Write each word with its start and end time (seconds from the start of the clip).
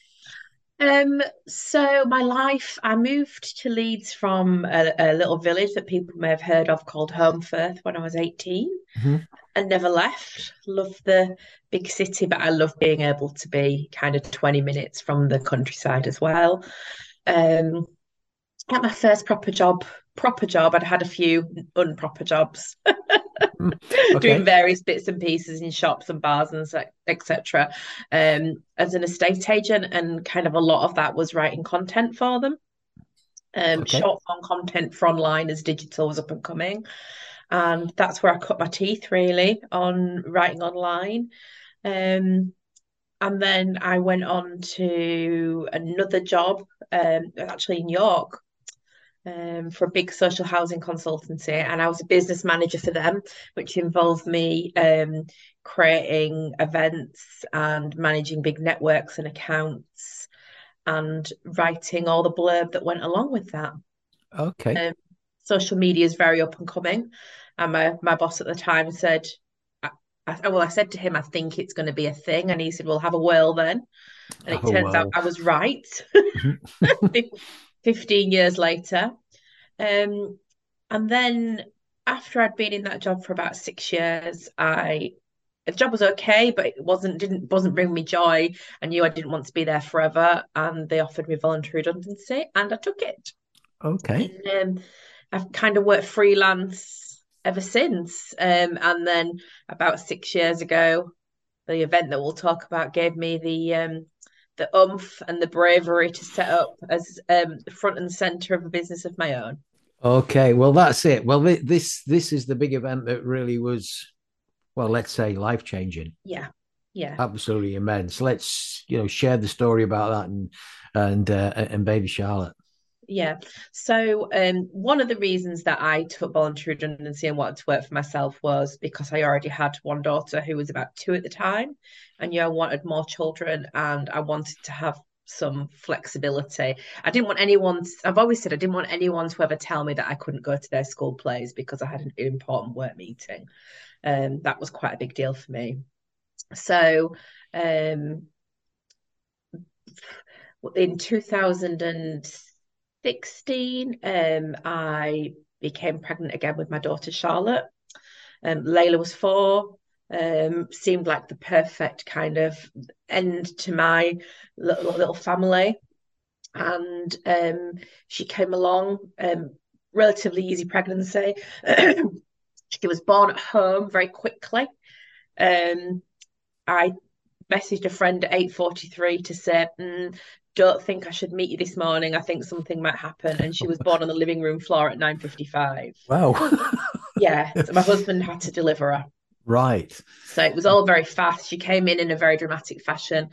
Um. 0.79 1.21
So 1.49 2.05
my 2.05 2.23
life, 2.23 2.79
I 2.83 2.95
moved 2.95 3.61
to 3.63 3.69
Leeds 3.69 4.13
from 4.13 4.65
a, 4.65 4.93
a 4.99 5.13
little 5.13 5.39
village 5.39 5.71
that 5.75 5.87
people 5.87 6.17
may 6.17 6.29
have 6.29 6.41
heard 6.41 6.69
of 6.69 6.87
called 6.87 7.13
Holmfirth 7.13 7.79
when 7.83 7.97
I 7.97 8.01
was 8.01 8.17
18 8.17 8.69
mm-hmm. 8.99 9.17
and 9.57 9.69
never 9.69 9.89
left. 9.89 10.53
Love 10.67 10.95
the 11.05 11.37
big 11.71 11.89
city, 11.89 12.27
but 12.27 12.41
I 12.41 12.51
love 12.51 12.75
being 12.79 13.01
able 13.01 13.31
to 13.31 13.49
be 13.49 13.89
kind 13.93 14.15
of 14.15 14.31
20 14.31 14.61
minutes 14.61 15.01
from 15.01 15.29
the 15.29 15.41
countryside 15.41 16.07
as 16.07 16.21
well. 16.21 16.65
Um, 17.27 17.87
got 18.69 18.83
my 18.83 18.91
first 18.91 19.27
proper 19.27 19.51
job 19.51 19.85
proper 20.17 20.47
job. 20.47 20.75
I'd 20.75 20.83
had 20.83 21.03
a 21.03 21.07
few 21.07 21.49
unproper 21.77 22.25
jobs, 22.25 22.77
okay. 22.87 24.19
doing 24.21 24.45
various 24.45 24.83
bits 24.83 25.09
and 25.09 25.21
pieces 25.21 25.63
in 25.63 25.71
shops 25.71 26.11
and 26.11 26.21
bars 26.21 26.53
and 26.53 26.67
etc. 27.07 27.73
Um, 28.11 28.63
as 28.77 28.95
an 28.95 29.05
estate 29.05 29.49
agent, 29.49 29.87
and 29.93 30.25
kind 30.25 30.47
of 30.47 30.55
a 30.55 30.61
lot 30.61 30.85
of 30.85 30.97
that 30.97 31.15
was 31.15 31.35
writing 31.35 31.65
content 31.65 32.17
for 32.17 32.41
them. 32.41 32.57
Um, 33.55 33.81
okay. 33.81 34.01
short 34.01 34.23
form 34.27 34.41
content 34.43 34.95
for 34.95 35.09
online 35.09 35.51
as 35.51 35.63
digital 35.63 36.09
was 36.09 36.19
up 36.19 36.31
and 36.31 36.43
coming, 36.43 36.85
and 37.51 37.93
that's 37.97 38.23
where 38.23 38.35
I 38.35 38.39
cut 38.39 38.61
my 38.61 38.67
teeth 38.67 39.11
really 39.11 39.61
on 39.71 40.23
writing 40.27 40.63
online. 40.63 41.31
Um, 41.85 42.55
and 43.21 43.41
then 43.41 43.79
I 43.81 44.01
went 44.01 44.25
on 44.25 44.61
to 44.63 45.69
another 45.73 46.19
job, 46.19 46.65
um, 46.91 47.33
actually 47.39 47.79
in 47.79 47.89
York, 47.89 48.41
um, 49.25 49.71
for 49.71 49.85
a 49.85 49.91
big 49.91 50.13
social 50.13 50.45
housing 50.45 50.81
consultancy, 50.81 51.53
and 51.53 51.81
I 51.81 51.89
was 51.89 52.01
a 52.01 52.07
business 52.07 52.45
manager 52.45 52.79
for 52.79 52.91
them, 52.91 53.23
which 53.55 53.77
involved 53.77 54.27
me 54.27 54.73
um, 54.77 55.27
creating 55.63 56.55
events 56.59 57.45
and 57.53 57.97
managing 57.97 58.43
big 58.43 58.59
networks 58.59 59.19
and 59.19 59.27
accounts, 59.27 60.29
and 60.87 61.29
writing 61.45 62.09
all 62.09 62.23
the 62.23 62.33
blurb 62.33 62.73
that 62.73 62.85
went 62.85 63.05
along 63.05 63.31
with 63.31 63.53
that. 63.53 63.73
Okay. 64.37 64.89
Um, 64.89 64.95
social 65.45 65.79
media 65.79 66.05
is 66.05 66.15
very 66.15 66.41
up 66.41 66.59
and 66.59 66.67
coming, 66.67 67.11
and 67.59 67.73
my 67.73 67.95
my 68.03 68.17
boss 68.17 68.41
at 68.41 68.47
the 68.47 68.55
time 68.55 68.91
said. 68.91 69.27
I, 70.25 70.49
well, 70.49 70.63
I 70.63 70.69
said 70.69 70.93
to 70.93 70.99
him, 70.99 71.17
I 71.17 71.21
think 71.21 71.59
it's 71.59 71.73
going 71.73 71.87
to 71.87 71.93
be 71.93 72.07
a 72.07 72.15
thing. 72.15 72.53
And 72.53 72.61
he 72.61 72.71
said, 72.71 72.87
Well, 72.87 73.01
have 73.01 73.15
a 73.15 73.19
whirl 73.19 73.55
then. 73.55 73.83
And 74.47 74.55
it 74.55 74.61
oh, 74.63 74.71
turns 74.71 74.95
out 74.95 75.09
I 75.15 75.19
was 75.19 75.41
right. 75.41 75.85
15 77.85 78.33
years 78.33 78.59
later. 78.59 79.13
Um, 79.79 80.39
and 80.91 81.09
then 81.09 81.65
after 82.07 82.41
I'd 82.41 82.57
been 82.57 82.73
in 82.73 82.85
that 82.85 83.01
job 83.01 83.25
for 83.25 83.33
about 83.33 83.57
six 83.57 83.93
years, 83.93 84.49
I 84.59 85.13
the 85.67 85.73
job 85.73 85.93
was 85.93 86.03
okay, 86.03 86.51
but 86.51 86.67
it 86.67 86.75
wasn't 86.79 87.19
didn't 87.19 87.51
wasn't 87.51 87.75
bring 87.75 87.93
me 87.93 88.03
joy. 88.03 88.51
I 88.81 88.87
knew 88.87 89.05
I 89.05 89.09
didn't 89.09 89.31
want 89.31 89.47
to 89.47 89.53
be 89.53 89.65
there 89.65 89.81
forever, 89.81 90.45
and 90.55 90.89
they 90.89 91.01
offered 91.01 91.29
me 91.29 91.37
voluntary 91.37 91.79
redundancy, 91.79 92.47
and 92.55 92.73
I 92.73 92.77
took 92.77 93.01
it. 93.03 93.33
Okay. 93.85 94.31
And, 94.45 94.79
um, 94.79 94.85
I've 95.31 95.53
kind 95.53 95.77
of 95.77 95.85
worked 95.85 96.05
freelance 96.05 97.23
ever 97.45 97.61
since, 97.61 98.35
um, 98.39 98.79
and 98.81 99.07
then 99.07 99.39
about 99.69 100.01
six 100.01 100.35
years 100.35 100.61
ago, 100.61 101.13
the 101.67 101.83
event 101.83 102.11
that 102.11 102.21
we'll 102.21 102.33
talk 102.33 102.67
about 102.67 102.93
gave 102.93 103.17
me 103.17 103.39
the 103.39 103.75
um, 103.75 104.07
the 104.57 104.75
umph 104.77 105.23
and 105.27 105.41
the 105.41 105.47
bravery 105.47 106.11
to 106.11 106.25
set 106.25 106.49
up 106.49 106.77
as 106.91 107.19
um, 107.29 107.59
front 107.73 107.99
and 107.99 108.13
center 108.13 108.55
of 108.55 108.65
a 108.65 108.69
business 108.69 109.05
of 109.05 109.17
my 109.19 109.35
own. 109.35 109.59
Okay, 110.05 110.53
well 110.53 110.73
that's 110.73 111.05
it. 111.05 111.25
Well, 111.25 111.41
this 111.41 112.03
this 112.05 112.33
is 112.33 112.47
the 112.47 112.57
big 112.57 112.75
event 112.75 113.07
that 113.07 113.25
really 113.25 113.59
was, 113.59 114.07
well, 114.75 114.89
let's 114.89 115.13
say 115.13 115.35
life 115.35 115.65
changing. 115.65 116.15
Yeah, 116.25 116.49
yeah, 116.93 117.17
absolutely 117.19 117.77
immense. 117.77 118.21
Let's 118.21 118.85
you 118.89 118.99
know 118.99 119.07
share 119.07 119.37
the 119.37 119.49
story 119.49 119.85
about 119.85 120.11
that 120.11 120.29
and 120.29 120.53
and 120.95 121.31
uh, 121.31 121.53
and 121.57 121.85
baby 121.85 122.09
Charlotte. 122.09 122.55
Yeah. 123.13 123.37
So 123.73 124.29
um, 124.33 124.69
one 124.73 125.03
of 125.03 125.09
the 125.09 125.17
reasons 125.17 125.65
that 125.65 125.83
I 125.83 126.05
took 126.05 126.33
voluntary 126.33 126.75
redundancy 126.75 127.27
and 127.27 127.37
wanted 127.37 127.57
to 127.59 127.65
work 127.69 127.87
for 127.87 127.93
myself 127.93 128.39
was 128.43 128.79
because 128.79 129.13
I 129.13 129.23
already 129.23 129.51
had 129.51 129.77
one 129.83 130.01
daughter 130.01 130.41
who 130.41 130.57
was 130.57 130.71
about 130.71 130.97
two 130.97 131.13
at 131.13 131.23
the 131.23 131.29
time, 131.29 131.77
and 132.19 132.33
yeah, 132.33 132.47
I 132.47 132.49
wanted 132.49 132.87
more 132.87 133.05
children, 133.05 133.67
and 133.75 134.09
I 134.09 134.21
wanted 134.21 134.57
to 134.65 134.73
have 134.73 134.99
some 135.27 135.69
flexibility. 135.75 136.77
I 137.05 137.11
didn't 137.11 137.27
want 137.27 137.41
anyone. 137.41 137.83
I've 138.03 138.17
always 138.19 138.43
said 138.43 138.55
I 138.55 138.57
didn't 138.57 138.75
want 138.75 138.91
anyone 138.91 139.29
to 139.29 139.43
ever 139.43 139.57
tell 139.57 139.85
me 139.85 139.93
that 139.95 140.09
I 140.09 140.15
couldn't 140.15 140.43
go 140.43 140.57
to 140.57 140.71
their 140.71 140.85
school 140.85 141.13
plays 141.13 141.53
because 141.53 141.83
I 141.83 141.87
had 141.87 142.01
an 142.01 142.13
important 142.17 142.75
work 142.75 142.97
meeting. 142.97 143.47
Um, 144.03 144.41
that 144.43 144.59
was 144.59 144.71
quite 144.71 144.95
a 144.95 144.99
big 144.99 145.15
deal 145.15 145.35
for 145.35 145.53
me. 145.53 145.81
So, 146.55 147.15
um, 147.53 148.29
in 150.77 150.97
2016, 153.05 153.99
um, 154.03 154.57
I 154.65 155.35
became 155.61 156.01
pregnant 156.01 156.35
again 156.35 156.57
with 156.57 156.71
my 156.71 156.79
daughter 156.79 157.11
Charlotte. 157.11 157.65
Um, 158.45 158.65
Layla 158.65 158.99
was 158.99 159.15
four 159.15 159.77
um, 160.13 160.69
seemed 160.71 161.07
like 161.07 161.29
the 161.29 161.37
perfect 161.37 162.05
kind 162.05 162.37
of 162.37 162.71
end 163.09 163.57
to 163.59 163.73
my 163.75 164.19
little, 164.57 164.93
little 164.93 165.15
family. 165.15 165.77
And 166.55 167.17
um, 167.25 167.73
she 168.09 168.27
came 168.27 168.53
along, 168.53 168.99
um, 169.19 169.53
relatively 169.95 170.45
easy 170.45 170.67
pregnancy. 170.67 171.35
she 172.69 172.87
was 172.87 173.01
born 173.01 173.31
at 173.31 173.41
home 173.41 173.91
very 173.91 174.09
quickly. 174.09 174.67
Um, 175.39 176.03
I 176.67 176.93
messaged 177.51 177.87
a 177.87 177.91
friend 177.91 178.23
at 178.25 178.33
8.43 178.33 179.25
to 179.27 179.35
say, 179.35 179.69
mm, 179.81 180.15
don't 180.55 180.83
think 180.83 181.07
I 181.07 181.11
should 181.11 181.33
meet 181.33 181.51
you 181.51 181.57
this 181.57 181.77
morning. 181.77 182.15
I 182.15 182.21
think 182.21 182.45
something 182.45 182.81
might 182.81 182.97
happen. 182.97 183.41
And 183.41 183.55
she 183.55 183.67
was 183.67 183.79
born 183.79 184.03
on 184.03 184.09
the 184.09 184.15
living 184.15 184.41
room 184.41 184.61
floor 184.61 184.91
at 184.91 184.99
9.55. 184.99 185.95
Wow. 186.09 186.51
yeah. 187.17 187.53
So 187.65 187.73
my 187.73 187.83
husband 187.83 188.23
had 188.23 188.43
to 188.43 188.53
deliver 188.53 188.93
her. 188.93 189.05
Right. 189.45 189.99
So 190.27 190.45
it 190.45 190.55
was 190.55 190.67
all 190.67 190.87
very 190.87 191.05
fast. 191.05 191.49
She 191.49 191.57
came 191.57 191.89
in 191.89 191.99
in 191.99 192.11
a 192.11 192.17
very 192.17 192.37
dramatic 192.37 192.83
fashion. 192.83 193.31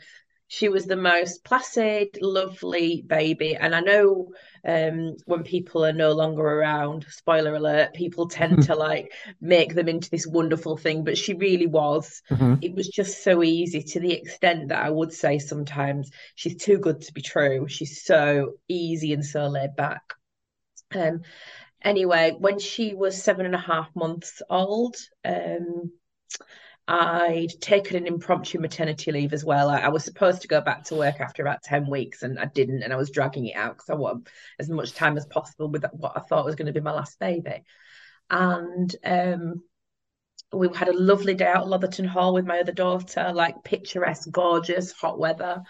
She 0.52 0.68
was 0.68 0.84
the 0.86 0.96
most 0.96 1.44
placid, 1.44 2.18
lovely 2.20 3.02
baby. 3.06 3.54
And 3.54 3.72
I 3.72 3.78
know 3.78 4.32
um, 4.66 5.16
when 5.24 5.44
people 5.44 5.86
are 5.86 5.92
no 5.92 6.10
longer 6.10 6.42
around, 6.42 7.06
spoiler 7.08 7.54
alert, 7.54 7.94
people 7.94 8.28
tend 8.28 8.64
to 8.64 8.74
like 8.74 9.12
make 9.40 9.74
them 9.74 9.88
into 9.88 10.10
this 10.10 10.26
wonderful 10.26 10.76
thing, 10.76 11.04
but 11.04 11.16
she 11.16 11.34
really 11.34 11.68
was. 11.68 12.20
Mhm. 12.32 12.58
It 12.62 12.74
was 12.74 12.88
just 12.88 13.22
so 13.22 13.44
easy 13.44 13.80
to 13.92 14.00
the 14.00 14.12
extent 14.12 14.70
that 14.70 14.84
I 14.84 14.90
would 14.90 15.12
say 15.12 15.38
sometimes 15.38 16.10
she's 16.34 16.56
too 16.56 16.78
good 16.78 17.00
to 17.02 17.12
be 17.12 17.22
true. 17.22 17.68
She's 17.68 18.02
so 18.02 18.54
easy 18.68 19.12
and 19.12 19.24
so 19.24 19.46
laid 19.46 19.76
back. 19.76 20.02
Um, 20.92 21.20
anyway, 21.82 22.34
when 22.36 22.58
she 22.58 22.94
was 22.94 23.22
seven 23.22 23.46
and 23.46 23.54
a 23.54 23.58
half 23.58 23.94
months 23.94 24.42
old, 24.50 24.96
um, 25.24 25.92
I'd 26.92 27.52
taken 27.60 27.96
an 27.96 28.08
impromptu 28.08 28.58
maternity 28.58 29.12
leave 29.12 29.32
as 29.32 29.44
well. 29.44 29.68
I, 29.68 29.78
I 29.78 29.88
was 29.90 30.02
supposed 30.02 30.42
to 30.42 30.48
go 30.48 30.60
back 30.60 30.82
to 30.84 30.96
work 30.96 31.20
after 31.20 31.40
about 31.40 31.62
10 31.62 31.88
weeks 31.88 32.24
and 32.24 32.36
I 32.36 32.46
didn't, 32.46 32.82
and 32.82 32.92
I 32.92 32.96
was 32.96 33.12
dragging 33.12 33.46
it 33.46 33.54
out 33.54 33.76
because 33.76 33.90
I 33.90 33.94
wanted 33.94 34.26
as 34.58 34.68
much 34.68 34.92
time 34.94 35.16
as 35.16 35.24
possible 35.24 35.68
with 35.68 35.84
what 35.92 36.16
I 36.16 36.20
thought 36.20 36.44
was 36.44 36.56
going 36.56 36.66
to 36.66 36.72
be 36.72 36.80
my 36.80 36.90
last 36.90 37.20
baby. 37.20 37.62
And 38.28 38.94
um, 39.04 39.62
we 40.52 40.68
had 40.74 40.88
a 40.88 40.98
lovely 40.98 41.34
day 41.34 41.46
out 41.46 41.62
at 41.62 41.68
Lotherton 41.68 42.06
Hall 42.06 42.34
with 42.34 42.44
my 42.44 42.58
other 42.58 42.72
daughter, 42.72 43.30
like 43.32 43.62
picturesque, 43.62 44.28
gorgeous, 44.28 44.90
hot 44.90 45.16
weather. 45.16 45.62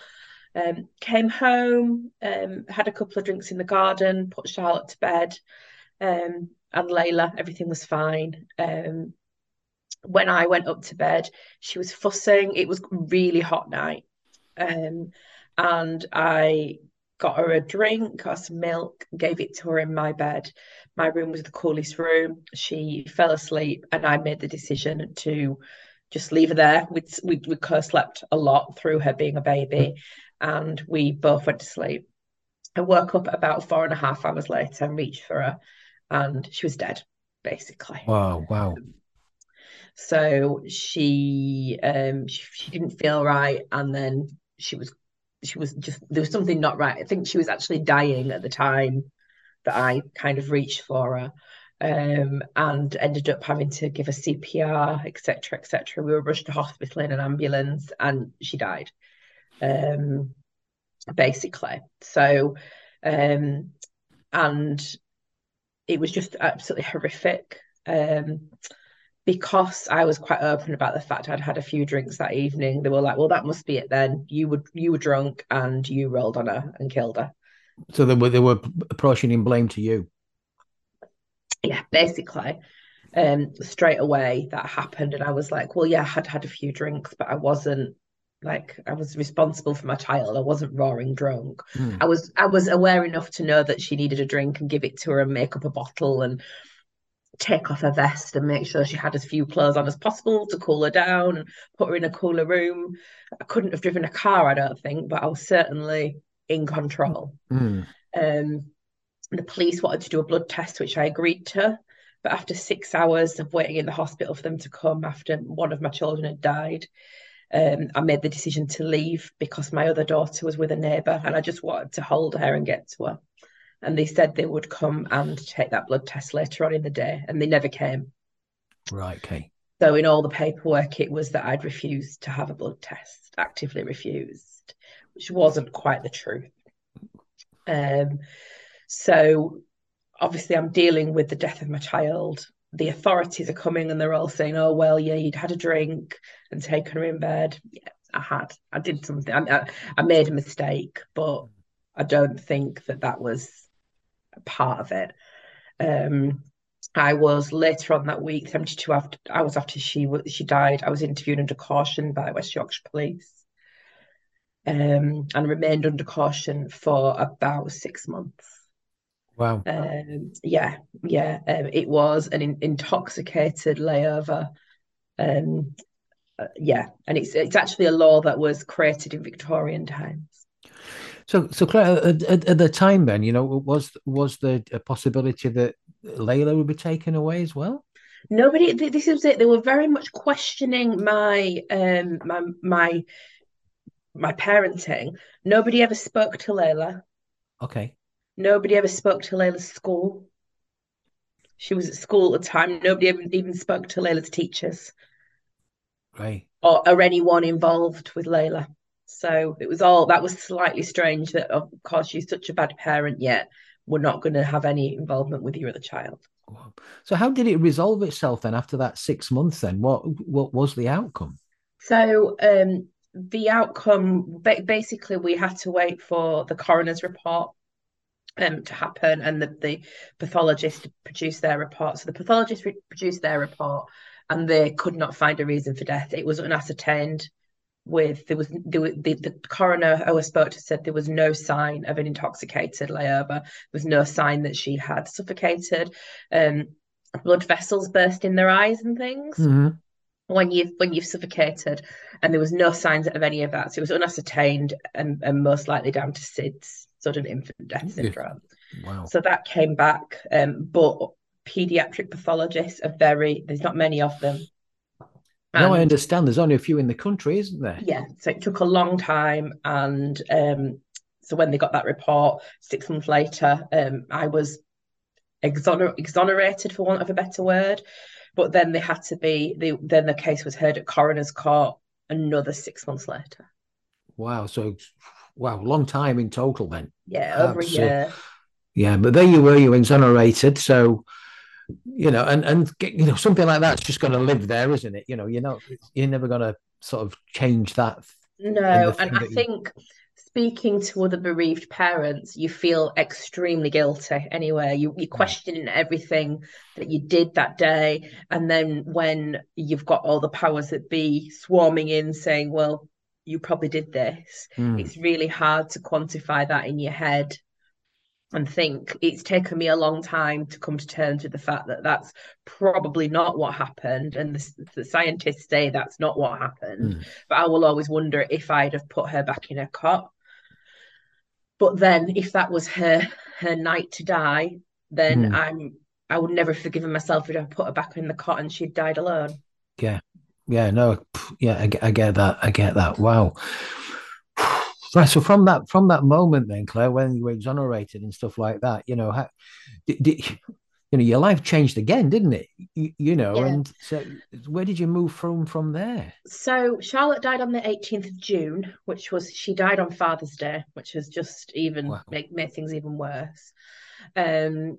Um, 0.55 0.89
came 1.03 1.29
home, 1.29 2.13
um, 2.23 2.65
had 2.67 2.89
a 2.89 2.93
couple 2.93 3.19
of 3.19 3.27
drinks 3.27 3.51
in 3.51 3.59
the 3.59 3.65
garden, 3.65 4.31
put 4.31 4.49
Charlotte 4.49 4.89
to 4.89 4.99
bed, 5.01 5.39
um, 6.01 6.49
and 6.73 6.89
Layla, 6.89 7.33
everything 7.37 7.69
was 7.69 7.85
fine. 7.85 8.47
Um, 8.59 9.13
when 10.03 10.29
I 10.29 10.47
went 10.47 10.69
up 10.69 10.83
to 10.87 10.95
bed, 10.95 11.29
she 11.61 11.79
was 11.79 11.93
fussing. 11.93 12.53
It 12.55 12.69
was 12.69 12.83
really 12.91 13.41
hot 13.41 13.71
night. 13.71 14.05
Um, 14.57 15.11
and 15.59 16.05
I 16.13 16.79
got 17.19 17.37
her 17.37 17.53
a 17.53 17.61
drink, 17.61 18.23
got 18.23 18.39
some 18.39 18.61
milk, 18.61 19.07
gave 19.17 19.41
it 19.41 19.59
to 19.59 19.71
her 19.71 19.79
in 19.79 19.95
my 19.95 20.13
bed. 20.13 20.51
My 20.97 21.07
room 21.07 21.33
was 21.33 21.43
the 21.43 21.51
coolest 21.51 21.99
room. 21.99 22.43
She 22.55 23.07
fell 23.09 23.31
asleep, 23.31 23.85
and 23.93 24.07
I 24.07 24.17
made 24.17 24.41
the 24.41 24.49
decision 24.49 25.15
to 25.17 25.59
just 26.11 26.33
leave 26.33 26.49
her 26.49 26.55
there. 26.55 26.89
We'd, 26.91 27.09
we 27.23 27.41
we 27.47 27.57
co-slept 27.57 28.25
a 28.33 28.37
lot 28.37 28.79
through 28.79 29.01
her 29.01 29.13
being 29.13 29.37
a 29.37 29.43
baby, 29.43 29.95
and 30.41 30.83
we 30.89 31.13
both 31.13 31.47
went 31.47 31.61
to 31.61 31.67
sleep. 31.67 32.09
I 32.75 32.81
woke 32.81 33.15
up 33.15 33.33
about 33.33 33.69
four 33.69 33.85
and 33.85 33.93
a 33.93 33.97
half 33.97 34.25
hours 34.25 34.49
later 34.49 34.85
and 34.85 34.97
reached 34.97 35.25
for 35.25 35.41
her, 35.41 35.59
and 36.11 36.49
she 36.51 36.67
was 36.67 36.77
dead, 36.77 37.03
basically. 37.43 38.01
Wow. 38.07 38.47
Wow. 38.49 38.77
So 40.07 40.63
she 40.67 41.79
um 41.83 42.27
she, 42.27 42.43
she 42.53 42.71
didn't 42.71 42.99
feel 42.99 43.23
right 43.25 43.63
and 43.71 43.95
then 43.95 44.39
she 44.59 44.77
was 44.77 44.93
she 45.45 45.59
was 45.59 45.73
just 45.75 46.03
there 46.11 46.21
was 46.23 46.31
something 46.31 46.61
not 46.61 46.79
right. 46.79 46.99
I 46.99 47.05
think 47.05 47.27
she 47.27 47.39
was 47.39 47.49
actually 47.49 47.81
dying 47.81 48.31
at 48.31 48.43
the 48.43 48.49
time 48.49 49.11
that 49.65 49.77
I 49.77 50.03
kind 50.15 50.39
of 50.39 50.51
reached 50.51 50.83
for 50.83 51.19
her. 51.19 51.33
Um, 51.83 52.43
and 52.55 52.95
ended 52.95 53.31
up 53.31 53.43
having 53.43 53.71
to 53.71 53.89
give 53.89 54.09
a 54.09 54.13
CPR, 54.13 55.07
etc., 55.07 55.59
etc. 55.59 56.05
We 56.05 56.13
were 56.13 56.21
rushed 56.21 56.45
to 56.47 56.53
hospital 56.53 57.01
in 57.01 57.11
an 57.11 57.21
ambulance, 57.21 57.91
and 57.99 58.33
she 58.43 58.59
died. 58.59 58.91
Um, 59.63 60.35
basically, 61.15 61.81
so, 62.03 62.57
um, 63.03 63.71
and 64.31 64.97
it 65.87 65.99
was 65.99 66.13
just 66.13 66.37
absolutely 66.39 66.85
horrific. 66.85 67.59
Um, 67.87 68.51
because 69.27 69.89
I 69.89 70.05
was 70.05 70.19
quite 70.19 70.43
open 70.43 70.75
about 70.75 70.95
the 70.95 71.01
fact 71.01 71.29
I'd 71.29 71.41
had 71.41 71.59
a 71.59 71.63
few 71.63 71.85
drinks 71.85 72.19
that 72.19 72.35
evening, 72.35 72.83
they 72.83 72.89
were 72.89 73.01
like, 73.01 73.17
"Well, 73.17 73.29
that 73.29 73.45
must 73.45 73.67
be 73.67 73.79
it 73.79 73.91
then. 73.91 74.27
You 74.29 74.49
were 74.49 74.65
you 74.73 74.93
were 74.93 74.99
drunk 74.99 75.45
and 75.51 75.87
you 75.89 76.09
rolled 76.09 76.37
on 76.37 76.47
her 76.47 76.73
and 76.79 76.91
killed 76.91 77.17
her." 77.17 77.33
So 77.93 78.05
they 78.05 78.15
were 78.15 78.31
they 78.31 78.39
were 78.39 78.61
apportioning 78.91 79.45
blame 79.45 79.69
to 79.69 79.81
you. 79.81 80.09
Yeah, 81.63 81.83
basically. 81.91 82.59
Um, 83.15 83.55
straight 83.61 83.99
away 83.99 84.49
that 84.53 84.67
happened, 84.67 85.15
and 85.15 85.23
I 85.23 85.33
was 85.33 85.51
like, 85.51 85.75
"Well, 85.75 85.87
yeah, 85.87 86.03
I 86.03 86.05
had 86.05 86.27
had 86.27 86.45
a 86.45 86.49
few 86.49 86.73
drinks, 86.73 87.15
but 87.19 87.29
I 87.29 87.35
wasn't 87.35 87.97
like 88.43 88.79
I 88.87 88.95
was 88.95 89.17
responsible 89.17 89.75
for 89.75 89.87
my 89.87 89.97
child. 89.97 90.37
I 90.37 90.41
wasn't 90.41 90.79
roaring 90.79 91.15
drunk. 91.15 91.63
Hmm. 91.75 91.97
I 92.01 92.07
was 92.07 92.33
I 92.37 92.47
was 92.47 92.69
aware 92.69 93.05
enough 93.05 93.31
to 93.33 93.45
know 93.45 93.63
that 93.63 93.81
she 93.83 93.97
needed 93.97 94.21
a 94.21 94.27
drink 94.27 94.61
and 94.61 94.71
give 94.71 94.85
it 94.85 94.99
to 95.01 95.11
her 95.11 95.21
and 95.21 95.33
make 95.33 95.57
up 95.57 95.65
a 95.65 95.71
bottle 95.71 96.23
and 96.23 96.41
take 97.41 97.71
off 97.71 97.81
her 97.81 97.91
vest 97.91 98.37
and 98.37 98.47
make 98.47 98.67
sure 98.67 98.85
she 98.85 98.97
had 98.97 99.15
as 99.15 99.25
few 99.25 99.47
clothes 99.47 99.77
on 99.77 99.87
as 99.87 99.97
possible 99.97 100.47
to 100.47 100.59
cool 100.59 100.85
her 100.85 100.91
down 100.91 101.39
and 101.39 101.49
put 101.77 101.89
her 101.89 101.97
in 101.97 102.05
a 102.05 102.11
cooler 102.11 102.45
room. 102.45 102.97
I 103.41 103.45
couldn't 103.45 103.73
have 103.73 103.81
driven 103.81 104.05
a 104.05 104.11
car, 104.11 104.49
I 104.49 104.55
don't 104.55 104.79
think, 104.79 105.09
but 105.09 105.23
I 105.23 105.27
was 105.27 105.47
certainly 105.47 106.19
in 106.49 106.67
control. 106.67 107.35
Hmm. 107.51 107.81
Um, 108.15 108.67
the 109.31 109.43
police 109.43 109.83
wanted 109.83 110.03
to 110.03 110.11
do 110.11 110.21
a 110.21 110.25
blood 110.25 110.49
test, 110.49 110.81
which 110.81 110.99
I 110.99 111.07
agreed 111.07 111.47
to. 111.47 111.79
But 112.23 112.33
after 112.33 112.55
six 112.55 112.95
hours 112.95 113.41
of 113.41 113.55
waiting 113.55 113.77
in 113.77 113.87
the 113.87 113.93
hospital 113.93 114.35
for 114.35 114.43
them 114.43 114.59
to 114.59 114.69
come 114.69 115.05
after 115.05 115.39
one 115.39 115.73
of 115.73 115.81
my 115.81 115.89
children 115.89 116.27
had 116.27 116.41
died, 116.43 116.87
um, 117.53 117.89
I 117.95 118.03
made 118.03 118.21
the 118.21 118.29
decision 118.29 118.67
to 118.69 118.85
leave 118.85 119.33
because 119.39 119.73
my 119.73 119.89
other 119.89 120.05
daughter 120.05 120.45
was 120.45 120.59
with 120.59 120.71
a 120.71 120.77
neighbour 120.77 121.21
and 121.25 121.35
I 121.35 121.41
just 121.41 121.63
wanted 121.63 121.93
to 121.93 122.03
hold 122.03 122.35
her 122.35 122.55
and 122.55 122.67
get 122.67 122.89
to 122.91 123.05
her. 123.05 123.19
And 123.83 123.97
they 123.97 124.07
said 124.07 124.35
they 124.35 124.47
would 124.47 124.69
come 124.69 125.09
and 125.11 125.39
take 125.47 125.71
that 125.71 125.87
blood 125.87 126.07
test 126.07 126.35
later 126.35 126.65
on 126.65 126.75
in 126.75 126.83
the 126.83 126.91
day, 126.91 127.25
and 127.27 127.41
they 127.41 127.47
never 127.47 127.69
came. 127.69 128.13
Right. 128.93 129.17
Okay. 129.17 129.51
So 129.81 129.95
in 129.95 130.05
all 130.05 130.21
the 130.23 130.29
paperwork, 130.29 131.01
it 131.01 131.11
was 131.11 131.31
that 131.31 131.47
I'd 131.47 131.65
refused 131.65 132.23
to 132.23 132.31
have 132.31 132.51
a 132.51 132.55
blood 132.55 132.83
test, 132.83 133.35
actively 133.39 133.83
refused, 133.83 134.75
which 135.15 135.31
wasn't 135.31 135.73
quite 135.73 136.03
the 136.03 136.11
truth. 136.11 136.51
Um, 137.67 138.19
so 138.87 139.63
obviously, 140.21 140.57
I'm 140.57 140.71
dealing 140.71 141.15
with 141.15 141.29
the 141.29 141.37
death 141.37 141.63
of 141.63 141.71
my 141.71 141.79
child. 141.79 142.47
The 142.73 142.89
authorities 142.89 143.49
are 143.49 143.55
coming 143.55 143.91
and 143.91 144.01
they're 144.01 144.13
all 144.13 144.29
saying, 144.29 144.57
"Oh 144.57 144.75
well, 144.75 145.01
yeah, 145.01 145.15
you'd 145.15 145.35
had 145.35 145.51
a 145.51 145.57
drink 145.57 146.19
and 146.51 146.63
taken 146.63 146.99
her 146.99 147.05
in 147.05 147.19
bed." 147.19 147.59
Yeah, 147.71 147.89
I 148.13 148.21
had. 148.21 148.53
I 148.71 148.81
did 148.81 149.07
something. 149.07 149.33
I, 149.33 149.61
I, 149.61 149.71
I 149.97 150.03
made 150.03 150.29
a 150.29 150.33
mistake, 150.33 151.01
but 151.15 151.47
I 151.97 152.03
don't 152.03 152.39
think 152.39 152.85
that 152.85 153.01
that 153.01 153.21
was 153.21 153.51
part 154.45 154.81
of 154.81 154.93
it. 154.93 155.13
Um, 155.79 156.43
I 156.95 157.15
was 157.15 157.53
later 157.53 157.95
on 157.95 158.07
that 158.07 158.23
week, 158.23 158.49
72 158.49 158.93
after, 158.93 159.19
hours 159.29 159.57
after 159.57 159.79
she 159.79 160.09
she 160.27 160.45
died, 160.45 160.83
I 160.83 160.91
was 160.91 161.03
interviewed 161.03 161.39
under 161.39 161.55
caution 161.55 162.13
by 162.13 162.33
West 162.33 162.55
Yorkshire 162.55 162.89
Police 162.91 163.41
um, 164.67 165.29
and 165.35 165.49
remained 165.49 165.87
under 165.87 166.05
caution 166.05 166.69
for 166.69 167.15
about 167.19 167.73
six 167.73 168.07
months. 168.07 168.47
Wow. 169.37 169.63
Um, 169.65 170.33
yeah, 170.43 170.79
yeah, 171.03 171.41
um, 171.47 171.71
it 171.73 171.89
was 171.89 172.29
an 172.29 172.43
in- 172.43 172.59
intoxicated 172.61 173.79
layover. 173.79 174.51
Um, 175.19 175.75
uh, 176.39 176.49
yeah, 176.57 176.87
and 177.07 177.17
it's 177.17 177.35
it's 177.35 177.57
actually 177.57 177.87
a 177.87 177.93
law 177.93 178.21
that 178.23 178.39
was 178.39 178.65
created 178.65 179.15
in 179.15 179.23
Victorian 179.23 179.87
times. 179.87 180.40
So, 181.31 181.47
so 181.53 181.65
Clare, 181.65 182.05
at, 182.05 182.23
at, 182.25 182.45
at 182.47 182.59
the 182.59 182.69
time, 182.69 183.07
then 183.07 183.23
you 183.23 183.33
know, 183.33 183.45
was 183.45 183.97
was 184.05 184.39
there 184.39 184.63
a 184.73 184.81
possibility 184.81 185.49
that 185.49 185.77
Layla 186.05 186.57
would 186.57 186.67
be 186.67 186.75
taken 186.75 187.15
away 187.15 187.41
as 187.43 187.55
well? 187.55 187.85
Nobody. 188.29 188.73
This 188.73 189.07
was 189.07 189.25
it. 189.25 189.39
They 189.39 189.47
were 189.47 189.61
very 189.61 189.87
much 189.87 190.11
questioning 190.11 191.05
my 191.05 191.63
um 191.71 192.19
my 192.25 192.41
my 192.65 193.05
my 194.13 194.33
parenting. 194.33 195.15
Nobody 195.45 195.85
ever 195.85 195.95
spoke 195.95 196.37
to 196.39 196.53
Layla. 196.53 197.03
Okay. 197.63 197.95
Nobody 198.37 198.75
ever 198.75 198.89
spoke 198.89 199.23
to 199.23 199.37
Layla's 199.37 199.69
school. 199.69 200.27
She 201.59 201.75
was 201.75 201.89
at 201.91 201.95
school 201.95 202.35
at 202.35 202.41
the 202.41 202.49
time. 202.49 202.81
Nobody 202.83 203.07
ever 203.07 203.23
even 203.31 203.55
spoke 203.55 203.87
to 203.91 204.01
Layla's 204.01 204.31
teachers 204.31 204.93
Right. 206.19 206.49
or, 206.61 206.89
or 206.89 207.01
anyone 207.01 207.45
involved 207.45 208.11
with 208.17 208.27
Layla. 208.27 208.67
So 209.19 209.57
it 209.61 209.69
was 209.69 209.83
all 209.83 210.07
that 210.07 210.23
was 210.23 210.39
slightly 210.39 210.83
strange 210.83 211.33
that 211.33 211.51
of 211.51 211.71
course 211.83 212.09
she's 212.09 212.29
such 212.29 212.49
a 212.49 212.55
bad 212.55 212.75
parent, 212.79 213.21
yet 213.21 213.49
we're 213.87 213.99
not 213.99 214.23
going 214.23 214.35
to 214.35 214.45
have 214.45 214.65
any 214.65 214.95
involvement 214.95 215.43
with 215.43 215.57
your 215.57 215.71
other 215.71 215.81
child. 215.81 216.21
So, 217.05 217.17
how 217.17 217.31
did 217.31 217.47
it 217.47 217.57
resolve 217.57 218.03
itself 218.03 218.43
then 218.43 218.55
after 218.55 218.77
that 218.79 218.99
six 218.99 219.31
months? 219.31 219.61
Then, 219.61 219.81
what 219.81 220.03
what 220.27 220.55
was 220.55 220.75
the 220.75 220.89
outcome? 220.89 221.39
So 221.81 222.37
um, 222.41 222.89
the 223.15 223.51
outcome, 223.51 224.43
basically, 224.65 225.17
we 225.17 225.37
had 225.37 225.57
to 225.59 225.71
wait 225.71 226.03
for 226.03 226.45
the 226.45 226.55
coroner's 226.55 227.03
report 227.03 227.53
um, 228.37 228.63
to 228.65 228.75
happen 228.75 229.21
and 229.23 229.41
the, 229.41 229.57
the 229.61 229.83
pathologist 230.19 230.83
to 230.85 230.93
produce 231.05 231.41
their 231.41 231.59
report. 231.59 231.99
So 231.99 232.07
the 232.07 232.13
pathologist 232.13 232.65
re- 232.65 232.77
produced 232.89 233.23
their 233.23 233.39
report 233.39 233.87
and 234.29 234.49
they 234.49 234.73
could 234.73 234.95
not 234.95 235.17
find 235.17 235.41
a 235.41 235.47
reason 235.47 235.75
for 235.75 235.85
death. 235.85 236.13
It 236.13 236.27
was 236.27 236.39
unascertained. 236.39 237.29
With 237.91 238.27
there 238.29 238.37
was 238.37 238.49
there 238.49 238.93
the, 238.93 239.15
the 239.15 239.35
coroner 239.49 239.97
who 239.97 240.17
I 240.17 240.21
spoke 240.21 240.51
to 240.51 240.61
said 240.61 240.85
there 240.85 240.93
was 240.93 241.09
no 241.09 241.33
sign 241.33 241.85
of 241.87 241.99
an 241.99 242.07
intoxicated 242.07 242.89
layover. 242.89 243.29
There 243.43 243.73
was 243.73 243.85
no 243.85 244.05
sign 244.05 244.43
that 244.43 244.55
she 244.57 244.77
had 244.77 245.09
suffocated. 245.09 245.93
Um, 246.31 246.69
blood 247.25 247.45
vessels 247.45 247.89
burst 247.89 248.25
in 248.25 248.37
their 248.37 248.49
eyes 248.49 248.81
and 248.83 248.97
things. 248.97 249.37
Mhm. 249.39 249.79
when 250.29 250.53
you've 250.53 250.71
when 250.77 250.93
you've 250.93 251.05
suffocated 251.05 251.83
and 252.23 252.33
there 252.33 252.41
was 252.41 252.53
no 252.53 252.71
signs 252.71 253.09
of 253.09 253.21
any 253.25 253.43
of 253.43 253.51
that 253.51 253.73
so 253.73 253.81
it 253.81 253.83
was 253.89 253.91
unascertained 253.91 254.75
and, 254.95 255.25
and 255.25 255.43
most 255.43 255.67
likely 255.67 255.91
down 255.91 256.13
to 256.13 256.21
SIDS 256.23 256.87
sudden 257.01 257.27
infant 257.27 257.67
death 257.67 257.91
syndrome 257.93 258.41
Wow. 258.85 259.07
so 259.07 259.21
that 259.21 259.45
came 259.45 259.75
back 259.75 260.19
um, 260.31 260.69
but 260.71 260.97
pediatric 261.45 262.11
pathologists 262.13 262.79
are 262.81 262.95
very 262.97 263.43
there's 263.45 263.63
not 263.69 263.75
many 263.75 264.03
of 264.03 264.21
them 264.21 264.39
now 265.55 265.73
I 265.73 265.81
understand 265.81 266.27
there's 266.27 266.39
only 266.39 266.55
a 266.55 266.59
few 266.61 266.79
in 266.79 266.87
the 266.87 266.95
country, 266.95 267.39
isn't 267.39 267.61
there? 267.61 267.79
yeah 267.83 268.05
so 268.19 268.31
it 268.31 268.43
took 268.43 268.61
a 268.61 268.65
long 268.65 268.99
time 268.99 269.53
and 269.65 270.21
um, 270.31 270.79
so 271.23 271.37
when 271.37 271.51
they 271.51 271.59
got 271.59 271.73
that 271.73 271.85
report 271.85 272.43
six 272.61 272.89
months 272.89 273.09
later 273.09 273.67
um, 273.73 274.07
I 274.11 274.27
was 274.27 274.59
exoner- 275.45 275.95
exonerated 275.99 276.73
for 276.73 276.85
want 276.85 277.03
of 277.03 277.11
a 277.11 277.15
better 277.15 277.43
word 277.43 277.83
but 278.37 278.53
then 278.53 278.73
they 278.73 278.79
had 278.79 279.03
to 279.03 279.17
be 279.17 279.55
the 279.59 279.79
then 279.83 280.07
the 280.07 280.15
case 280.15 280.45
was 280.45 280.55
heard 280.55 280.79
at 280.79 280.87
coroner's 280.87 281.31
court 281.31 281.77
another 282.09 282.53
six 282.53 282.87
months 282.87 283.09
later 283.09 283.51
Wow. 284.17 284.47
So, 284.47 284.77
wow, 285.37 285.63
long 285.63 285.87
time 285.87 286.19
in 286.19 286.29
total 286.31 286.69
then. 286.69 286.93
yeah 287.07 287.37
over 287.39 287.61
a 287.61 287.65
year 287.67 288.13
Yeah, 288.75 288.97
but 288.99 289.15
there 289.15 289.25
you 289.25 289.43
were, 289.43 289.57
you 289.57 289.71
were 289.71 289.77
exonerated. 289.77 290.59
So, 290.59 291.05
you 291.85 292.11
know, 292.11 292.25
and 292.25 292.45
and 292.45 292.71
you 292.81 293.07
know 293.07 293.15
something 293.15 293.47
like 293.47 293.61
that's 293.61 293.83
just 293.83 294.01
going 294.01 294.13
to 294.13 294.19
live 294.19 294.49
there, 294.49 294.71
isn't 294.73 294.95
it? 294.95 295.05
You 295.09 295.17
know, 295.17 295.27
you're 295.27 295.43
not, 295.43 295.61
you're 295.95 296.07
never 296.09 296.29
going 296.29 296.41
to 296.43 296.57
sort 296.81 297.03
of 297.07 297.15
change 297.33 297.75
that. 297.75 297.99
No, 298.39 298.95
and 298.99 299.17
I 299.19 299.23
you- 299.23 299.31
think 299.31 299.73
speaking 300.17 300.81
to 300.81 301.05
other 301.05 301.17
bereaved 301.17 301.69
parents, 301.69 302.37
you 302.37 302.49
feel 302.49 302.93
extremely 302.97 303.69
guilty 303.69 304.27
anyway. 304.31 304.77
You, 304.77 304.95
you're 304.97 305.09
questioning 305.09 305.67
everything 305.67 306.45
that 306.77 306.89
you 306.89 307.01
did 307.01 307.35
that 307.35 307.59
day. 307.59 308.11
And 308.31 308.49
then 308.49 308.85
when 308.87 309.41
you've 309.57 309.85
got 309.85 310.05
all 310.05 310.21
the 310.21 310.29
powers 310.29 310.71
that 310.71 310.89
be 310.89 311.31
swarming 311.31 311.89
in 311.89 312.15
saying, 312.15 312.53
well, 312.53 312.89
you 313.25 313.39
probably 313.41 313.69
did 313.69 313.93
this, 313.93 314.49
Mm. 314.57 314.81
it's 314.81 314.97
really 314.97 315.27
hard 315.27 315.71
to 315.71 315.81
quantify 315.81 316.47
that 316.49 316.67
in 316.67 316.79
your 316.79 316.93
head 316.93 317.37
and 318.33 318.49
think 318.49 318.97
it's 319.03 319.23
taken 319.25 319.59
me 319.59 319.69
a 319.69 319.77
long 319.77 320.03
time 320.03 320.47
to 320.47 320.59
come 320.59 320.77
to 320.79 320.87
terms 320.87 321.23
with 321.25 321.33
the 321.33 321.39
fact 321.39 321.67
that 321.67 321.83
that's 321.83 322.13
probably 322.45 323.09
not 323.09 323.37
what 323.37 323.55
happened 323.55 324.17
and 324.17 324.37
the, 324.37 324.67
the 324.77 324.85
scientists 324.85 325.49
say 325.49 325.71
that's 325.71 325.99
not 325.99 326.19
what 326.19 326.39
happened 326.39 326.95
Mm. 326.95 327.05
but 327.29 327.39
i 327.39 327.47
will 327.47 327.65
always 327.65 327.89
wonder 327.89 328.25
if 328.31 328.51
i'd 328.51 328.73
have 328.73 328.89
put 328.89 329.11
her 329.11 329.23
back 329.23 329.51
in 329.51 329.57
her 329.57 329.69
cot 329.73 330.11
but 331.59 331.79
then 331.79 332.13
if 332.17 332.33
that 332.33 332.51
was 332.51 332.69
her 332.69 333.07
her 333.39 333.57
night 333.57 333.91
to 333.93 334.05
die 334.05 334.59
then 334.91 335.25
Mm. 335.31 335.35
i'm 335.35 335.73
i 336.09 336.19
would 336.19 336.31
never 336.31 336.53
have 336.53 336.63
forgiven 336.63 336.93
myself 336.93 337.29
if 337.31 337.37
i 337.37 337.43
put 337.45 337.67
her 337.67 337.73
back 337.73 337.97
in 337.97 338.09
the 338.09 338.15
cot 338.15 338.41
and 338.41 338.53
she'd 338.53 338.75
died 338.75 338.99
alone 338.99 339.35
Yeah, 339.79 340.01
yeah 340.47 340.71
no, 340.71 341.05
yeah, 341.39 341.55
I, 341.55 341.71
I 341.83 341.91
get 341.91 342.15
that. 342.17 342.39
I 342.43 342.51
get 342.51 342.75
that. 342.75 342.99
Wow. 342.99 343.35
Right. 344.95 345.09
So 345.09 345.21
from 345.21 345.45
that 345.45 345.69
from 345.69 345.89
that 345.89 346.05
moment, 346.05 346.49
then 346.49 346.67
Clare, 346.67 346.91
when 346.91 347.15
you 347.15 347.25
were 347.25 347.31
exonerated 347.31 348.03
and 348.03 348.13
stuff 348.13 348.39
like 348.39 348.61
that, 348.63 348.85
you 348.87 348.97
know, 348.97 349.13
how, 349.13 349.29
did, 349.87 350.03
did 350.03 350.39
you 350.91 350.99
know 350.99 351.05
your 351.05 351.19
life 351.19 351.43
changed 351.43 351.79
again, 351.79 352.11
didn't 352.11 352.33
it? 352.33 352.49
You, 352.75 352.93
you 352.99 353.17
know, 353.17 353.37
Yeah. 353.37 353.47
and 353.47 353.73
so 353.81 354.05
where 354.49 354.65
did 354.65 354.79
you 354.79 354.87
move 354.87 355.13
from 355.13 355.47
from 355.47 355.73
there? 355.73 356.13
So 356.27 356.81
Charlotte 356.81 357.23
died 357.23 357.41
on 357.41 357.53
the 357.53 357.67
18th 357.67 358.07
of 358.07 358.17
June, 358.19 358.75
which 358.85 359.13
was 359.13 359.33
she 359.33 359.55
died 359.55 359.81
on 359.81 359.91
Father's 359.91 360.37
Day, 360.37 360.65
which 360.75 360.93
has 360.93 361.09
just 361.09 361.53
even 361.55 361.89
Wow. 361.89 362.03
make 362.11 362.33
made 362.33 362.53
things 362.53 362.75
even 362.75 362.99
worse. 362.99 363.53
Um, 364.17 364.79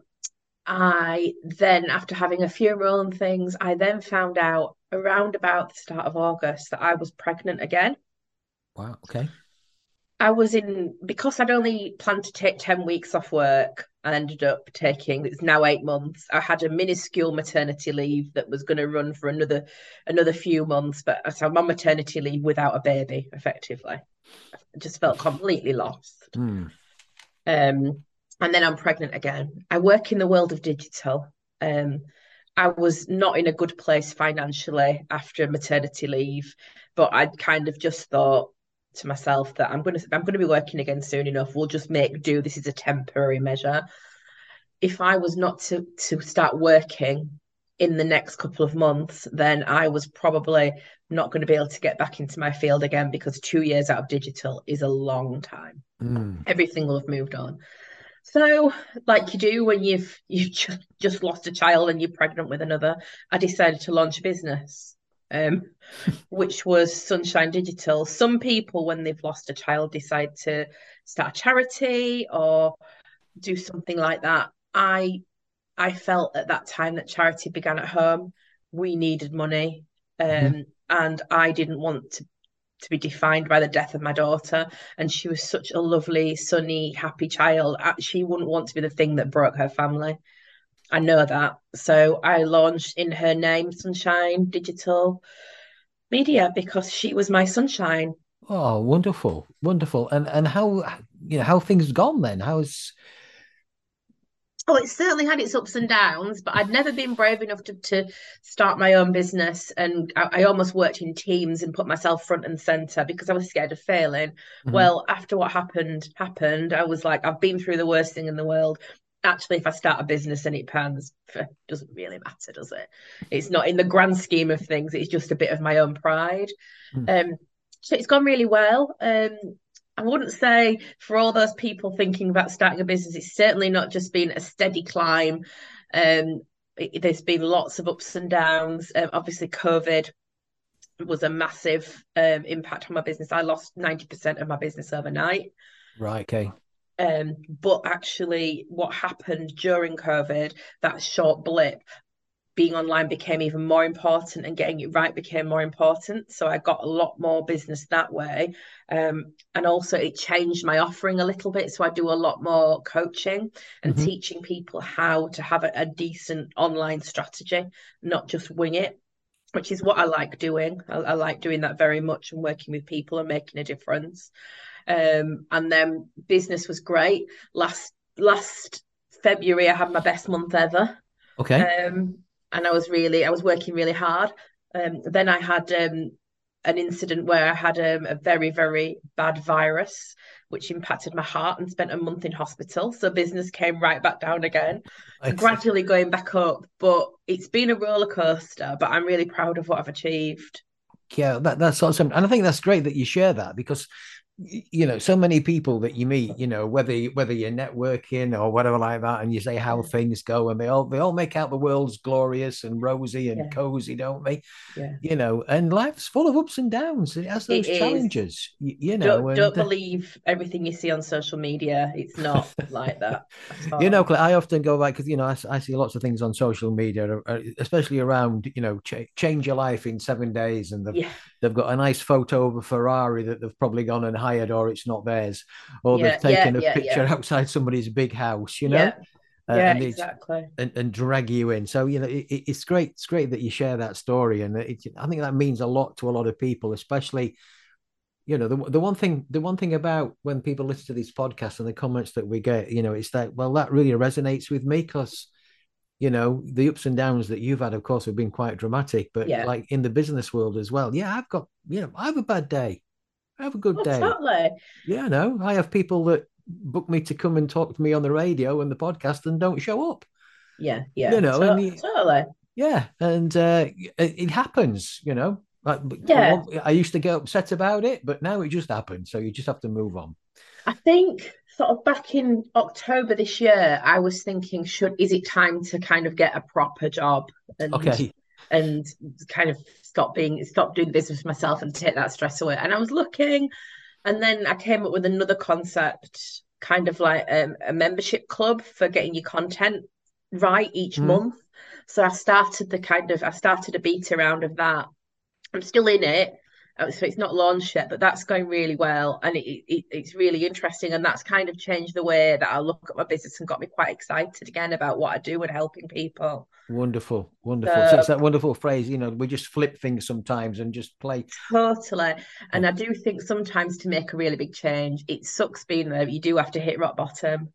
I 0.66 1.34
then, 1.44 1.90
after 1.90 2.16
having 2.16 2.44
a 2.44 2.50
funeral 2.50 3.02
and 3.02 3.18
things, 3.18 3.56
I 3.60 3.76
then 3.76 4.02
found 4.02 4.38
out 4.38 4.78
around 4.92 5.36
about 5.36 5.70
the 5.70 5.76
start 5.76 6.06
of 6.06 6.18
August 6.18 6.72
that 6.72 6.82
I 6.82 6.96
was 6.96 7.12
pregnant 7.12 7.62
again. 7.62 7.96
Wow. 8.76 8.98
Okay. 9.10 9.28
I 10.22 10.30
was 10.30 10.54
in 10.54 10.94
because 11.04 11.40
I'd 11.40 11.50
only 11.50 11.96
planned 11.98 12.26
to 12.26 12.32
take 12.32 12.60
10 12.60 12.86
weeks 12.86 13.16
off 13.16 13.32
work. 13.32 13.88
I 14.04 14.14
ended 14.14 14.44
up 14.44 14.70
taking 14.72 15.26
it's 15.26 15.42
now 15.42 15.66
eight 15.66 15.84
months. 15.84 16.28
I 16.32 16.40
had 16.40 16.62
a 16.62 16.70
minuscule 16.70 17.32
maternity 17.32 17.92
leave 17.92 18.32
that 18.34 18.48
was 18.48 18.62
going 18.62 18.78
to 18.78 18.88
run 18.88 19.16
for 19.16 19.30
another 19.30 19.66
another 20.06 20.32
few 20.32 20.68
months, 20.68 21.02
but 21.02 21.34
so 21.34 21.48
I'm 21.48 21.58
on 21.58 21.66
maternity 21.66 22.22
leave 22.22 22.44
without 22.44 22.76
a 22.76 22.82
baby, 22.82 23.30
effectively. 23.34 23.96
I 23.96 24.78
just 24.78 25.00
felt 25.00 25.18
completely 25.18 25.74
lost. 25.74 26.30
Hmm. 26.36 26.66
Um, 27.48 28.04
and 28.40 28.54
then 28.54 28.64
I'm 28.64 28.78
pregnant 28.78 29.16
again. 29.16 29.66
I 29.72 29.80
work 29.80 30.12
in 30.12 30.20
the 30.20 30.28
world 30.28 30.52
of 30.52 30.62
digital. 30.62 31.34
Um, 31.62 32.02
I 32.56 32.68
was 32.68 33.10
not 33.10 33.40
in 33.40 33.48
a 33.48 33.54
good 33.54 33.76
place 33.76 34.14
financially 34.14 35.04
after 35.10 35.50
maternity 35.50 36.06
leave, 36.06 36.54
but 36.96 37.12
I 37.12 37.26
kind 37.26 37.68
of 37.68 37.80
just 37.80 38.08
thought 38.12 38.52
to 38.96 39.08
myself 39.08 39.54
that 39.56 39.72
I'm 39.72 39.82
going 39.82 39.98
to 39.98 40.08
I'm 40.12 40.22
going 40.22 40.34
to 40.34 40.40
be 40.40 40.46
working 40.46 40.80
again 40.80 41.02
soon 41.02 41.28
enough. 41.28 41.56
We'll 41.56 41.68
just 41.68 41.90
make 41.90 42.22
do. 42.22 42.42
This 42.42 42.58
is 42.58 42.68
a 42.68 42.74
temporary 42.74 43.40
measure. 43.40 43.84
If 44.82 45.02
I 45.02 45.18
was 45.18 45.38
not 45.38 45.60
to 45.62 45.86
to 46.10 46.22
start 46.22 46.60
working 46.60 47.40
in 47.80 47.98
the 47.98 48.04
next 48.04 48.36
couple 48.36 48.66
of 48.66 48.76
months, 48.76 49.28
then 49.32 49.64
I 49.64 49.88
was 49.88 50.08
probably 50.08 50.74
not 51.10 51.32
going 51.32 51.42
to 51.42 51.48
be 51.48 51.56
able 51.56 51.68
to 51.68 51.80
get 51.80 51.98
back 51.98 52.20
into 52.20 52.40
my 52.40 52.52
field 52.52 52.84
again 52.84 53.12
because 53.12 53.40
two 53.40 53.62
years 53.62 53.90
out 53.90 54.00
of 54.00 54.08
digital 54.08 54.64
is 54.68 54.82
a 54.82 54.88
long 54.88 55.42
time 55.42 55.84
Hmm. 56.00 56.38
everything 56.48 56.88
will 56.88 57.00
have 57.00 57.08
moved 57.08 57.36
on. 57.36 57.60
So, 58.24 58.74
like 59.08 59.34
you 59.34 59.40
do 59.40 59.66
when 59.66 59.84
you've 59.84 60.20
you've 60.28 60.52
ju- 60.52 60.78
just 61.02 61.24
lost 61.24 61.48
a 61.48 61.52
child 61.52 61.90
and 61.90 62.02
you're 62.02 62.12
pregnant 62.12 62.50
with 62.50 62.62
another, 62.62 62.96
I 63.32 63.38
decided 63.38 63.82
to 63.82 63.92
launch 63.94 64.20
a 64.20 64.24
business, 64.24 64.96
um, 65.32 65.64
which 66.30 66.66
was 66.66 66.94
Sunshine 66.94 67.52
Digital. 67.52 68.06
Some 68.06 68.40
people, 68.40 68.86
when 68.86 69.04
they've 69.04 69.24
lost 69.24 69.50
a 69.50 69.54
child, 69.54 69.92
decide 69.92 70.36
to 70.44 70.68
start 71.06 71.38
a 71.38 71.42
charity 71.42 72.28
or 72.32 72.76
do 73.40 73.56
something 73.56 73.98
like 73.98 74.24
that. 74.24 74.50
I 74.74 75.22
I 75.78 75.94
felt 75.94 76.36
at 76.36 76.50
that 76.50 76.68
time 76.68 76.96
that 76.96 77.08
charity 77.08 77.50
began 77.50 77.80
at 77.80 77.88
home. 77.88 78.34
We 78.72 78.96
needed 78.96 79.34
money, 79.34 79.86
um, 80.20 80.28
Mhm. 80.28 80.66
and 80.90 81.22
I 81.32 81.52
didn't 81.52 81.80
want 81.80 82.12
to 82.12 82.26
to 82.82 82.90
be 82.90 82.98
defined 82.98 83.48
by 83.48 83.60
the 83.60 83.68
death 83.68 83.94
of 83.94 84.02
my 84.02 84.12
daughter. 84.12 84.68
And 84.98 85.12
she 85.12 85.28
was 85.28 85.44
such 85.44 85.72
a 85.72 85.80
lovely, 85.80 86.36
sunny, 86.36 86.94
happy 86.94 87.28
child. 87.28 87.78
She 88.00 88.24
wouldn't 88.24 88.50
want 88.50 88.70
to 88.70 88.74
be 88.74 88.82
the 88.82 88.90
thing 88.90 89.18
that 89.18 89.30
broke 89.30 89.56
her 89.56 89.70
family. 89.70 90.18
I 90.92 91.00
know 91.00 91.26
that. 91.26 91.58
So 91.76 92.20
I 92.24 92.44
launched 92.44 92.98
in 92.98 93.12
her 93.12 93.34
name, 93.34 93.72
Sunshine 93.72 94.46
Digital 94.50 95.24
Media, 96.12 96.52
because 96.56 96.92
she 96.92 97.14
was 97.14 97.30
my 97.30 97.46
sunshine. 97.46 98.16
Oh, 98.50 98.80
wonderful, 98.82 99.48
wonderful. 99.62 100.10
And 100.10 100.28
and 100.28 100.48
how 100.48 100.84
you 101.28 101.38
know 101.38 101.44
how 101.44 101.60
things 101.60 101.92
gone 101.92 102.22
then? 102.22 102.40
How's 102.40 102.94
Oh, 104.68 104.76
it 104.76 104.88
certainly 104.88 105.26
had 105.26 105.40
its 105.40 105.56
ups 105.56 105.76
and 105.76 105.90
downs, 105.90 106.42
but 106.44 106.56
I'd 106.56 106.70
never 106.70 106.92
been 106.92 107.16
brave 107.16 107.42
enough 107.42 107.64
to, 107.64 107.74
to 107.74 108.08
start 108.44 108.78
my 108.78 108.94
own 108.94 109.12
business. 109.12 109.72
And 109.72 110.14
I, 110.16 110.30
I 110.32 110.44
almost 110.44 110.76
worked 110.76 111.02
in 111.02 111.16
teams 111.16 111.64
and 111.64 111.74
put 111.74 111.88
myself 111.88 112.26
front 112.26 112.46
and 112.46 112.62
center 112.62 113.04
because 113.04 113.30
I 113.30 113.34
was 113.34 113.50
scared 113.50 113.72
of 113.72 113.80
failing. 113.80 114.34
Mhm. 114.66 114.72
Well, 114.72 115.04
after 115.10 115.36
what 115.36 115.52
happened, 115.52 116.08
happened, 116.16 116.74
I 116.74 116.84
was 116.84 117.04
like, 117.04 117.26
I've 117.26 117.42
been 117.42 117.58
through 117.58 117.78
the 117.78 117.88
worst 117.88 118.14
thing 118.14 118.28
in 118.28 118.36
the 118.36 118.46
world. 118.46 118.78
Actually, 119.24 119.58
if 119.58 119.68
I 119.68 119.72
start 119.72 120.02
a 120.02 120.04
business 120.04 120.46
and 120.46 120.56
it 120.56 120.68
pans, 120.68 121.14
doesn't 121.68 121.92
really 121.94 122.18
matter, 122.18 122.52
does 122.54 122.72
it? 122.72 122.90
It's 123.30 123.50
not 123.50 123.68
in 123.68 123.78
the 123.78 123.84
grand 123.84 124.18
scheme 124.18 124.50
of 124.52 124.60
things, 124.62 124.94
it's 124.94 125.10
just 125.10 125.32
a 125.32 125.36
bit 125.36 125.52
of 125.52 125.62
my 125.62 125.78
own 125.78 125.94
pride. 125.94 126.50
Mm. 126.96 127.32
Um, 127.32 127.38
so 127.82 127.96
it's 127.96 128.08
gone 128.08 128.26
really 128.26 128.46
well. 128.46 128.96
Um, 129.00 129.38
I 129.98 130.04
wouldn't 130.04 130.32
say 130.32 130.80
for 131.00 131.18
all 131.18 131.32
those 131.34 131.54
people 131.54 131.96
thinking 131.96 132.30
about 132.30 132.50
starting 132.52 132.80
a 132.80 132.86
business, 132.86 133.16
it's 133.16 133.36
certainly 133.36 133.70
not 133.70 133.92
just 133.92 134.14
been 134.14 134.32
a 134.32 134.40
steady 134.40 134.84
climb. 134.84 135.44
Um, 135.94 136.42
it- 136.78 137.02
there's 137.02 137.22
been 137.22 137.42
lots 137.42 137.80
of 137.80 137.88
ups 137.88 138.16
and 138.16 138.30
downs. 138.30 138.92
Um, 138.96 139.10
obviously, 139.14 139.50
COVID 139.50 140.10
was 141.06 141.24
a 141.24 141.30
massive 141.30 142.04
um, 142.16 142.46
impact 142.46 142.90
on 142.90 142.96
my 142.96 143.02
business. 143.02 143.32
I 143.32 143.42
lost 143.42 143.76
90% 143.78 144.42
of 144.42 144.48
my 144.48 144.58
business 144.58 144.94
overnight. 144.94 145.52
right? 146.00 146.22
Okay. 146.22 146.52
Um, 147.02 147.36
but 147.62 147.82
actually, 147.86 148.66
what 148.70 148.94
happened 148.94 149.56
during 149.56 149.96
COVID, 149.98 150.54
that 150.82 151.02
short 151.02 151.44
blip, 151.44 151.82
being 152.54 152.76
online 152.76 153.08
became 153.08 153.42
even 153.42 153.66
more 153.66 153.84
important 153.86 154.46
and 154.46 154.58
getting 154.58 154.82
it 154.82 154.94
right 154.94 155.16
became 155.16 155.48
more 155.48 155.62
important. 155.62 156.32
So 156.32 156.48
I 156.48 156.58
got 156.60 156.84
a 156.84 156.88
lot 156.88 157.16
more 157.18 157.46
business 157.46 157.88
that 157.88 158.12
way. 158.14 158.54
Um, 158.90 159.34
and 159.56 159.66
also, 159.66 159.98
it 159.98 160.16
changed 160.16 160.66
my 160.66 160.80
offering 160.80 161.20
a 161.20 161.26
little 161.26 161.52
bit. 161.52 161.72
So 161.72 161.84
I 161.84 161.90
do 161.90 162.10
a 162.10 162.24
lot 162.28 162.44
more 162.44 162.82
coaching 162.84 163.52
and 163.84 163.96
Mhm. 163.96 164.04
teaching 164.04 164.42
people 164.42 164.80
how 164.82 165.30
to 165.30 165.42
have 165.42 165.64
a, 165.64 165.72
a 165.74 165.86
decent 165.86 166.52
online 166.56 167.02
strategy, 167.02 167.64
not 168.02 168.28
just 168.28 168.52
wing 168.52 168.76
it. 168.76 169.00
Which 169.54 169.72
is 169.72 169.84
what 169.84 169.98
I 169.98 170.06
like 170.06 170.40
doing. 170.40 170.80
I, 170.88 170.98
I 170.98 171.14
like 171.14 171.42
doing 171.42 171.62
that 171.62 171.78
very 171.78 172.00
much 172.00 172.32
and 172.32 172.42
working 172.42 172.74
with 172.74 172.86
people 172.86 173.20
and 173.20 173.28
making 173.28 173.60
a 173.60 173.66
difference. 173.66 174.32
Um, 174.88 175.46
and 175.52 175.72
then 175.72 176.10
business 176.28 176.68
was 176.68 176.80
great. 176.80 177.26
Last 177.54 177.94
last 178.18 178.84
February, 179.24 179.70
I 179.70 179.76
had 179.76 179.92
my 179.92 180.00
best 180.00 180.28
month 180.28 180.56
ever. 180.56 180.98
Okay. 181.40 181.62
Um, 181.62 182.20
and 182.52 182.68
I 182.68 182.72
was 182.72 182.90
really, 182.90 183.26
I 183.26 183.30
was 183.30 183.44
working 183.44 183.74
really 183.74 183.92
hard. 183.92 184.32
Um, 184.76 185.02
then 185.06 185.30
I 185.30 185.40
had 185.40 185.72
um, 185.72 186.12
an 186.64 186.78
incident 186.78 187.26
where 187.26 187.50
I 187.50 187.54
had 187.54 187.80
um, 187.80 188.06
a 188.06 188.16
very, 188.16 188.52
very 188.52 188.98
bad 189.16 189.44
virus, 189.44 190.16
which 190.50 190.72
impacted 190.72 191.16
my 191.16 191.24
heart 191.24 191.60
and 191.60 191.70
spent 191.70 191.92
a 191.92 191.98
month 191.98 192.26
in 192.26 192.32
hospital. 192.32 192.92
So 192.92 193.10
business 193.10 193.50
came 193.50 193.80
right 193.80 194.02
back 194.02 194.20
down 194.20 194.44
again, 194.44 194.82
gradually 195.36 195.84
going 195.84 196.10
back 196.10 196.36
up. 196.36 196.66
But 196.80 197.10
it's 197.28 197.48
been 197.48 197.70
a 197.70 197.76
roller 197.76 198.08
coaster, 198.08 198.76
but 198.80 198.92
I'm 198.92 199.06
really 199.06 199.26
proud 199.26 199.58
of 199.58 199.68
what 199.68 199.80
I've 199.80 199.88
achieved. 199.88 200.62
Yeah, 201.16 201.40
that, 201.40 201.60
that's 201.60 201.84
awesome. 201.84 202.12
And 202.14 202.26
I 202.26 202.30
think 202.30 202.44
that's 202.44 202.62
great 202.62 202.86
that 202.86 202.96
you 202.96 203.06
share 203.06 203.34
that 203.34 203.56
because 203.56 203.88
you 204.44 204.86
know 204.86 204.98
so 204.98 205.16
many 205.16 205.40
people 205.40 205.80
that 205.80 205.96
you 205.96 206.06
meet 206.06 206.38
you 206.40 206.48
know 206.48 206.66
whether 206.66 206.96
whether 207.14 207.34
you're 207.34 207.52
networking 207.52 208.38
or 208.38 208.52
whatever 208.52 208.78
like 208.78 209.02
that 209.02 209.22
and 209.22 209.34
you 209.34 209.40
say 209.40 209.56
how 209.56 209.82
things 209.82 210.24
go 210.24 210.50
and 210.50 210.60
they 210.60 210.68
all 210.68 210.86
they 210.86 211.00
all 211.00 211.14
make 211.14 211.36
out 211.36 211.50
the 211.50 211.58
world's 211.58 211.98
glorious 211.98 212.64
and 212.64 212.82
rosy 212.82 213.30
and 213.30 213.40
yeah. 213.40 213.50
cozy 213.50 213.94
don't 213.94 214.24
they? 214.24 214.42
Yeah. 214.76 214.94
You 215.02 215.16
know 215.16 215.44
and 215.48 215.72
life's 215.72 216.08
full 216.08 216.28
of 216.28 216.36
ups 216.36 216.58
and 216.58 216.72
downs 216.72 217.18
it 217.18 217.26
has 217.26 217.46
those 217.46 217.68
it 217.68 217.78
challenges 217.78 218.52
you, 218.60 218.76
you, 218.80 218.98
know 218.98 219.18
don't, 219.18 219.28
and, 219.28 219.36
don't 219.36 219.58
uh, 219.58 219.64
believe 219.64 220.18
everything 220.26 220.66
you 220.66 220.72
see 220.72 220.90
on 220.90 221.02
social 221.02 221.38
media 221.38 221.92
it's 221.96 222.18
not 222.18 222.52
like 222.70 223.00
that 223.00 223.26
you 223.80 223.90
know 223.90 224.04
i 224.10 224.34
often 224.34 224.62
go 224.62 224.76
like 224.76 224.96
because 224.96 225.08
you 225.08 225.18
know 225.18 225.26
I, 225.26 225.38
I, 225.50 225.60
see 225.60 225.76
lots 225.76 225.96
of 225.96 226.02
things 226.02 226.22
on 226.22 226.34
social 226.34 226.72
media 226.72 227.20
uh, 227.28 227.40
especially 227.60 228.00
around 228.00 228.52
you 228.56 228.62
know 228.62 228.80
ch- 228.80 229.10
change 229.16 229.46
your 229.46 229.56
life 229.56 229.86
in 229.86 230.00
seven 230.00 230.34
days 230.34 230.72
and 230.72 230.86
they've, 230.86 230.96
yeah. 230.96 231.10
They've 231.42 231.54
got 231.54 231.72
a 231.72 231.76
nice 231.76 232.00
photo 232.00 232.48
of 232.48 232.56
a 232.56 232.62
ferrari 232.62 233.24
that 233.24 233.42
they've 233.42 233.58
probably 233.60 233.84
gone 233.84 234.06
and 234.06 234.16
hired 234.16 234.52
or 234.52 234.70
it's 234.70 234.88
not 234.88 235.06
theirs 235.06 235.44
or 235.84 235.98
yeah, 236.00 236.12
they've 236.12 236.22
taken 236.22 236.62
yeah, 236.62 236.72
a 236.72 236.74
picture 236.74 237.06
outside 237.10 237.50
somebody's 237.50 237.90
big 237.90 238.14
house 238.14 238.62
you 238.62 238.70
know 238.70 238.92
uh, 239.50 239.56
yeah, 239.56 239.72
and 239.72 239.84
exactly. 239.84 240.48
And, 240.58 240.72
and, 240.76 240.94
drag 240.94 241.30
you 241.30 241.50
in. 241.50 241.66
So 241.68 241.86
you 241.88 242.00
know, 242.00 242.08
it, 242.08 242.26
it's 242.30 242.64
great. 242.64 242.92
It's 242.92 243.08
great 243.08 243.32
that 243.32 243.42
you 243.42 243.50
share 243.50 243.78
that 243.78 243.98
story, 243.98 244.44
and 244.44 244.56
it, 244.56 244.84
I 244.96 245.08
think 245.08 245.22
that 245.22 245.34
means 245.34 245.62
a 245.62 245.68
lot 245.68 245.98
to 245.98 246.10
a 246.10 246.12
lot 246.12 246.28
of 246.28 246.40
people, 246.40 246.74
especially. 246.74 247.38
You 248.28 248.38
know, 248.38 248.48
the, 248.48 248.56
the 248.56 248.80
one 248.80 248.94
thing 248.96 249.26
the 249.32 249.42
one 249.42 249.58
thing 249.58 249.74
about 249.74 250.16
when 250.22 250.42
people 250.42 250.68
listen 250.68 250.86
to 250.86 250.94
these 250.94 251.12
podcasts 251.12 251.60
and 251.60 251.68
the 251.68 251.74
comments 251.74 252.14
that 252.14 252.28
we 252.28 252.40
get, 252.40 252.72
you 252.72 252.84
know, 252.84 252.94
it's 252.94 253.10
that 253.12 253.34
well, 253.34 253.52
that 253.54 253.72
really 253.72 253.92
resonates 253.92 254.50
with 254.50 254.64
me 254.64 254.84
because 254.84 255.28
you 256.02 256.10
know 256.10 256.42
the 256.46 256.68
ups 256.68 256.88
and 256.88 256.98
downs 256.98 257.28
that 257.28 257.40
you've 257.40 257.60
had 257.60 257.76
of 257.76 257.84
course 257.84 258.06
have 258.06 258.16
been 258.16 258.32
quite 258.32 258.58
dramatic 258.58 259.12
but 259.14 259.30
yeah. 259.30 259.46
like 259.46 259.72
in 259.72 259.84
the 259.84 259.90
business 259.90 260.34
world 260.34 260.58
as 260.58 260.72
well 260.72 260.94
yeah 260.96 261.16
i've 261.16 261.30
got 261.30 261.48
you 261.70 261.80
know 261.80 261.92
i 261.96 262.06
have 262.06 262.18
a 262.18 262.24
bad 262.24 262.50
day 262.50 262.82
i 263.40 263.44
have 263.44 263.56
a 263.56 263.60
good 263.60 263.78
oh, 263.80 263.84
day. 263.84 264.00
Totally. 264.00 264.50
Yeah, 264.86 265.08
no, 265.08 265.40
I 265.42 265.56
have 265.56 265.72
people 265.72 266.06
that 266.06 266.26
book 266.48 266.90
me 266.90 267.02
to 267.02 267.14
come 267.14 267.38
and 267.38 267.50
talk 267.50 267.76
to 267.76 267.82
me 267.82 267.94
on 267.94 268.04
the 268.04 268.12
radio 268.12 268.62
and 268.62 268.70
the 268.70 268.76
podcast 268.76 269.26
and 269.26 269.40
don't 269.40 269.60
show 269.60 269.92
up. 269.92 270.06
Yeah, 270.60 270.84
yeah. 270.96 271.14
You 271.14 271.22
know, 271.22 271.40
to- 271.40 271.52
and 271.52 271.62
you, 271.64 271.72
totally. 271.72 272.26
Yeah, 272.56 272.86
and 273.00 273.36
uh, 273.36 273.68
it, 273.76 273.94
it 273.98 274.30
happens. 274.30 275.00
You 275.04 275.16
know, 275.16 275.42
like, 275.64 275.80
yeah. 276.06 276.44
I 276.64 276.72
used 276.72 276.92
to 276.92 277.00
get 277.00 277.16
upset 277.16 277.52
about 277.52 277.84
it, 277.84 278.06
but 278.06 278.22
now 278.22 278.42
it 278.42 278.50
just 278.50 278.70
happens. 278.70 279.10
So 279.10 279.18
you 279.18 279.32
just 279.32 279.48
have 279.48 279.62
to 279.62 279.70
move 279.70 279.98
on. 279.98 280.16
I 280.68 280.74
think 280.74 281.32
sort 281.62 281.78
of 281.78 281.84
back 281.84 282.16
in 282.16 282.44
October 282.56 283.14
this 283.14 283.40
year, 283.40 283.80
I 283.84 284.00
was 284.00 284.24
thinking, 284.24 284.66
should 284.66 284.96
is 284.98 285.12
it 285.12 285.28
time 285.28 285.64
to 285.66 285.78
kind 285.78 286.08
of 286.08 286.16
get 286.16 286.36
a 286.36 286.42
proper 286.42 286.90
job? 286.90 287.32
And, 287.60 287.74
okay. 287.76 288.12
And 288.50 288.84
kind 289.28 289.52
of 289.52 289.58
stop 289.84 290.16
being 290.16 290.44
stop 290.44 290.74
doing 290.74 290.92
business 290.92 291.24
myself 291.24 291.62
and 291.62 291.74
take 291.74 291.96
that 291.96 292.12
stress 292.12 292.42
away. 292.42 292.58
And 292.58 292.74
I 292.74 292.80
was 292.80 292.90
looking, 292.90 293.50
and 294.04 294.22
then 294.24 294.48
I 294.48 294.56
came 294.56 294.84
up 294.86 294.92
with 294.92 295.06
another 295.06 295.36
concept, 295.36 296.42
kind 296.60 296.88
of 296.88 297.00
like 297.00 297.28
um, 297.32 297.56
a 297.66 297.72
membership 297.72 298.28
club 298.28 298.64
for 298.64 298.90
getting 298.90 299.14
your 299.14 299.24
content 299.24 299.86
right 300.32 300.72
each 300.74 300.98
mm. 300.98 301.06
month. 301.06 301.36
So 301.88 302.04
I 302.04 302.10
started 302.10 302.72
the 302.72 302.80
kind 302.80 303.12
of 303.12 303.22
I 303.24 303.30
started 303.30 303.76
a 303.76 303.80
beta 303.80 304.18
round 304.18 304.44
of 304.44 304.56
that. 304.56 304.88
I'm 305.54 305.62
still 305.62 305.88
in 305.88 306.04
it, 306.04 306.34
so 306.80 307.06
it's 307.06 307.18
not 307.18 307.36
launched 307.36 307.76
yet, 307.76 307.90
but 307.90 308.00
that's 308.00 308.24
going 308.24 308.48
really 308.48 308.76
well, 308.76 309.20
and 309.24 309.36
it, 309.36 309.64
it, 309.68 309.86
it's 309.92 310.16
really 310.16 310.46
interesting, 310.46 310.94
and 310.94 311.04
that's 311.04 311.24
kind 311.24 311.50
of 311.50 311.58
changed 311.58 311.94
the 311.94 312.04
way 312.04 312.38
that 312.40 312.52
I 312.52 312.60
look 312.60 312.88
at 312.90 312.96
my 312.96 313.04
business 313.04 313.40
and 313.40 313.48
got 313.48 313.60
me 313.60 313.68
quite 313.68 313.94
excited 313.94 314.48
again 314.48 314.74
about 314.74 314.98
what 314.98 315.14
I 315.14 315.18
do 315.18 315.42
and 315.42 315.52
helping 315.52 315.88
people. 315.88 316.48
Wonderful, 316.70 317.32
wonderful. 317.44 317.76
So, 317.76 317.92
so 317.92 317.98
it's 318.00 318.08
that 318.08 318.20
wonderful 318.22 318.54
phrase, 318.54 318.90
you 318.90 318.98
know, 318.98 319.10
we 319.10 319.28
just 319.28 319.48
flip 319.48 319.80
things 319.80 320.08
sometimes 320.08 320.60
and 320.60 320.74
just 320.74 320.98
play. 321.00 321.26
Totally, 321.52 322.14
and 322.54 322.66
I 322.66 322.72
do 322.72 322.94
think 322.94 323.22
sometimes 323.22 323.78
to 323.80 323.90
make 323.90 324.14
a 324.14 324.18
really 324.18 324.38
big 324.38 324.54
change, 324.54 325.04
it 325.08 325.26
sucks 325.26 325.66
being 325.66 325.90
there. 325.90 326.08
you 326.08 326.22
do 326.22 326.38
have 326.38 326.52
to 326.52 326.60
hit 326.60 326.80
rock 326.80 326.98
bottom. 326.98 327.52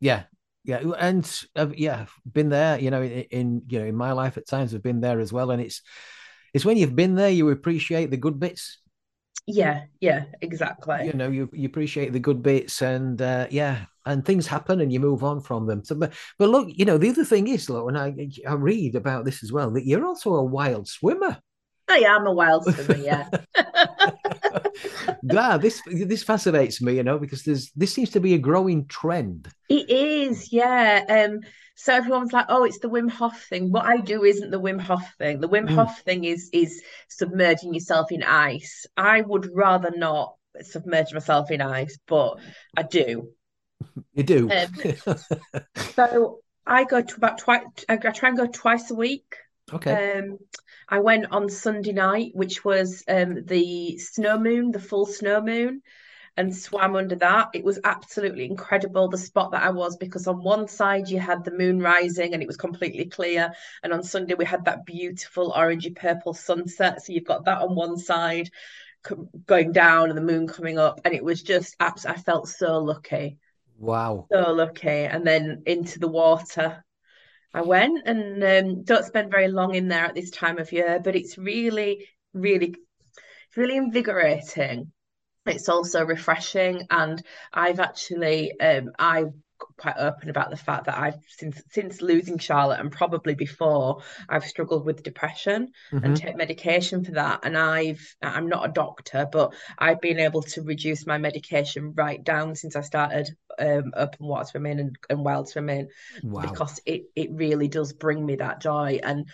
Yeah, 0.00 0.24
yeah, 0.64 0.82
and 0.98 1.28
uh, 1.56 1.68
yeah, 1.74 2.06
been 2.30 2.48
there. 2.48 2.78
You 2.78 2.90
know, 2.90 3.02
in, 3.02 3.10
in 3.30 3.62
you 3.68 3.80
know, 3.80 3.86
in 3.86 3.96
my 3.96 4.12
life 4.12 4.36
at 4.36 4.46
times, 4.46 4.74
I've 4.74 4.82
been 4.82 5.00
there 5.00 5.18
as 5.18 5.32
well, 5.32 5.50
and 5.50 5.60
it's 5.60 5.82
it's 6.54 6.64
when 6.64 6.76
you've 6.76 6.96
been 6.96 7.14
there 7.14 7.30
you 7.30 7.48
appreciate 7.50 8.10
the 8.10 8.16
good 8.16 8.38
bits. 8.38 8.78
Yeah 9.46 9.84
yeah 10.00 10.24
exactly. 10.40 11.06
You 11.06 11.12
know 11.14 11.28
you, 11.28 11.48
you 11.52 11.66
appreciate 11.66 12.12
the 12.12 12.20
good 12.20 12.42
bits 12.42 12.82
and 12.82 13.20
uh, 13.20 13.46
yeah 13.50 13.84
and 14.06 14.24
things 14.24 14.46
happen 14.46 14.80
and 14.80 14.92
you 14.92 15.00
move 15.00 15.24
on 15.24 15.40
from 15.40 15.66
them. 15.66 15.84
So 15.84 15.94
but, 15.94 16.12
but 16.38 16.48
look 16.48 16.68
you 16.70 16.84
know 16.84 16.98
the 16.98 17.10
other 17.10 17.24
thing 17.24 17.48
is 17.48 17.68
look 17.68 17.86
when 17.86 17.96
i 17.96 18.14
i 18.48 18.54
read 18.54 18.94
about 18.94 19.24
this 19.24 19.42
as 19.42 19.52
well 19.52 19.70
that 19.72 19.86
you're 19.86 20.06
also 20.06 20.34
a 20.34 20.44
wild 20.44 20.88
swimmer. 20.88 21.38
I 21.88 21.98
am 21.98 22.26
a 22.26 22.32
wild 22.32 22.64
swimmer, 22.64 22.96
yeah. 22.96 23.28
yeah, 25.22 25.56
this 25.56 25.82
this 25.86 26.22
fascinates 26.22 26.80
me, 26.80 26.96
you 26.96 27.02
know, 27.02 27.18
because 27.18 27.42
there's 27.42 27.70
this 27.72 27.92
seems 27.92 28.10
to 28.10 28.20
be 28.20 28.34
a 28.34 28.38
growing 28.38 28.86
trend. 28.86 29.48
It 29.68 29.88
is, 29.90 30.52
yeah. 30.52 31.04
Um, 31.08 31.40
so 31.74 31.94
everyone's 31.94 32.32
like, 32.32 32.46
"Oh, 32.48 32.64
it's 32.64 32.78
the 32.78 32.90
Wim 32.90 33.10
Hof 33.10 33.40
thing." 33.48 33.70
What 33.70 33.86
I 33.86 33.98
do 33.98 34.24
isn't 34.24 34.50
the 34.50 34.60
Wim 34.60 34.80
Hof 34.80 35.02
thing. 35.18 35.40
The 35.40 35.48
Wim 35.48 35.68
mm. 35.68 35.74
Hof 35.74 36.00
thing 36.02 36.24
is 36.24 36.50
is 36.52 36.82
submerging 37.08 37.74
yourself 37.74 38.12
in 38.12 38.22
ice. 38.22 38.86
I 38.96 39.20
would 39.20 39.48
rather 39.52 39.90
not 39.94 40.34
submerge 40.60 41.12
myself 41.12 41.50
in 41.50 41.60
ice, 41.60 41.98
but 42.06 42.38
I 42.76 42.82
do. 42.82 43.30
You 44.14 44.22
do. 44.22 44.50
Um, 44.50 45.16
so 45.94 46.40
I 46.66 46.84
go 46.84 47.02
to 47.02 47.16
about 47.16 47.38
twice. 47.38 47.62
I 47.88 47.96
try 47.96 48.28
and 48.28 48.38
go 48.38 48.46
twice 48.46 48.90
a 48.90 48.94
week. 48.94 49.36
Okay. 49.72 50.20
Um, 50.20 50.38
I 50.88 51.00
went 51.00 51.32
on 51.32 51.48
Sunday 51.48 51.92
night, 51.92 52.32
which 52.34 52.64
was 52.64 53.02
um, 53.08 53.44
the 53.44 53.98
snow 53.98 54.38
moon, 54.38 54.70
the 54.72 54.80
full 54.80 55.06
snow 55.06 55.40
moon, 55.40 55.82
and 56.36 56.54
swam 56.54 56.96
under 56.96 57.16
that. 57.16 57.50
It 57.54 57.64
was 57.64 57.78
absolutely 57.84 58.46
incredible 58.46 59.08
the 59.08 59.18
spot 59.18 59.52
that 59.52 59.62
I 59.62 59.70
was 59.70 59.96
because 59.96 60.26
on 60.26 60.42
one 60.42 60.68
side 60.68 61.08
you 61.08 61.18
had 61.18 61.44
the 61.44 61.50
moon 61.50 61.80
rising 61.80 62.32
and 62.32 62.42
it 62.42 62.46
was 62.46 62.56
completely 62.56 63.06
clear, 63.06 63.52
and 63.82 63.92
on 63.92 64.02
Sunday 64.02 64.34
we 64.34 64.44
had 64.44 64.64
that 64.64 64.84
beautiful 64.86 65.52
orangey 65.52 65.94
purple 65.94 66.34
sunset. 66.34 67.02
So 67.02 67.12
you've 67.12 67.24
got 67.24 67.44
that 67.44 67.62
on 67.62 67.74
one 67.74 67.96
side 67.98 68.50
going 69.46 69.72
down 69.72 70.08
and 70.08 70.16
the 70.16 70.22
moon 70.22 70.46
coming 70.46 70.78
up, 70.78 71.00
and 71.04 71.14
it 71.14 71.24
was 71.24 71.42
just 71.42 71.76
abs- 71.80 72.06
I 72.06 72.14
felt 72.14 72.48
so 72.48 72.78
lucky. 72.78 73.38
Wow. 73.78 74.26
So 74.30 74.52
lucky. 74.52 74.88
And 74.88 75.26
then 75.26 75.62
into 75.66 75.98
the 75.98 76.08
water 76.08 76.84
I 77.54 77.62
went 77.62 78.06
and 78.06 78.42
um, 78.42 78.84
don't 78.84 79.04
spend 79.04 79.30
very 79.30 79.48
long 79.48 79.74
in 79.74 79.88
there 79.88 80.04
at 80.04 80.14
this 80.14 80.30
time 80.30 80.58
of 80.58 80.72
year, 80.72 81.00
but 81.02 81.16
it's 81.16 81.36
really, 81.36 82.06
really, 82.32 82.76
really 83.56 83.76
invigorating. 83.76 84.92
It's 85.44 85.68
also 85.68 86.04
refreshing, 86.04 86.86
and 86.90 87.22
I've 87.52 87.80
actually 87.80 88.58
um, 88.60 88.92
I 88.98 89.24
quite 89.76 89.96
open 89.98 90.30
about 90.30 90.50
the 90.50 90.56
fact 90.56 90.86
that 90.86 90.98
I've 90.98 91.18
since 91.28 91.62
since 91.70 92.02
losing 92.02 92.38
Charlotte 92.38 92.80
and 92.80 92.90
probably 92.90 93.34
before 93.34 94.02
I've 94.28 94.44
struggled 94.44 94.84
with 94.84 95.02
depression 95.02 95.72
mm-hmm. 95.92 96.04
and 96.04 96.16
take 96.16 96.36
medication 96.36 97.04
for 97.04 97.12
that 97.12 97.40
and 97.44 97.56
I've 97.56 98.16
I'm 98.22 98.48
not 98.48 98.68
a 98.68 98.72
doctor 98.72 99.28
but 99.30 99.54
I've 99.78 100.00
been 100.00 100.18
able 100.18 100.42
to 100.42 100.62
reduce 100.62 101.06
my 101.06 101.18
medication 101.18 101.92
right 101.94 102.22
down 102.22 102.54
since 102.54 102.76
I 102.76 102.80
started 102.80 103.30
um, 103.58 103.92
open 103.96 104.26
water 104.26 104.44
swimming 104.44 104.80
and, 104.80 104.96
and 105.10 105.24
wild 105.24 105.48
swimming 105.48 105.88
wow. 106.22 106.42
because 106.42 106.80
it 106.86 107.04
it 107.14 107.30
really 107.32 107.68
does 107.68 107.92
bring 107.92 108.24
me 108.24 108.36
that 108.36 108.60
joy 108.60 109.00
and 109.02 109.28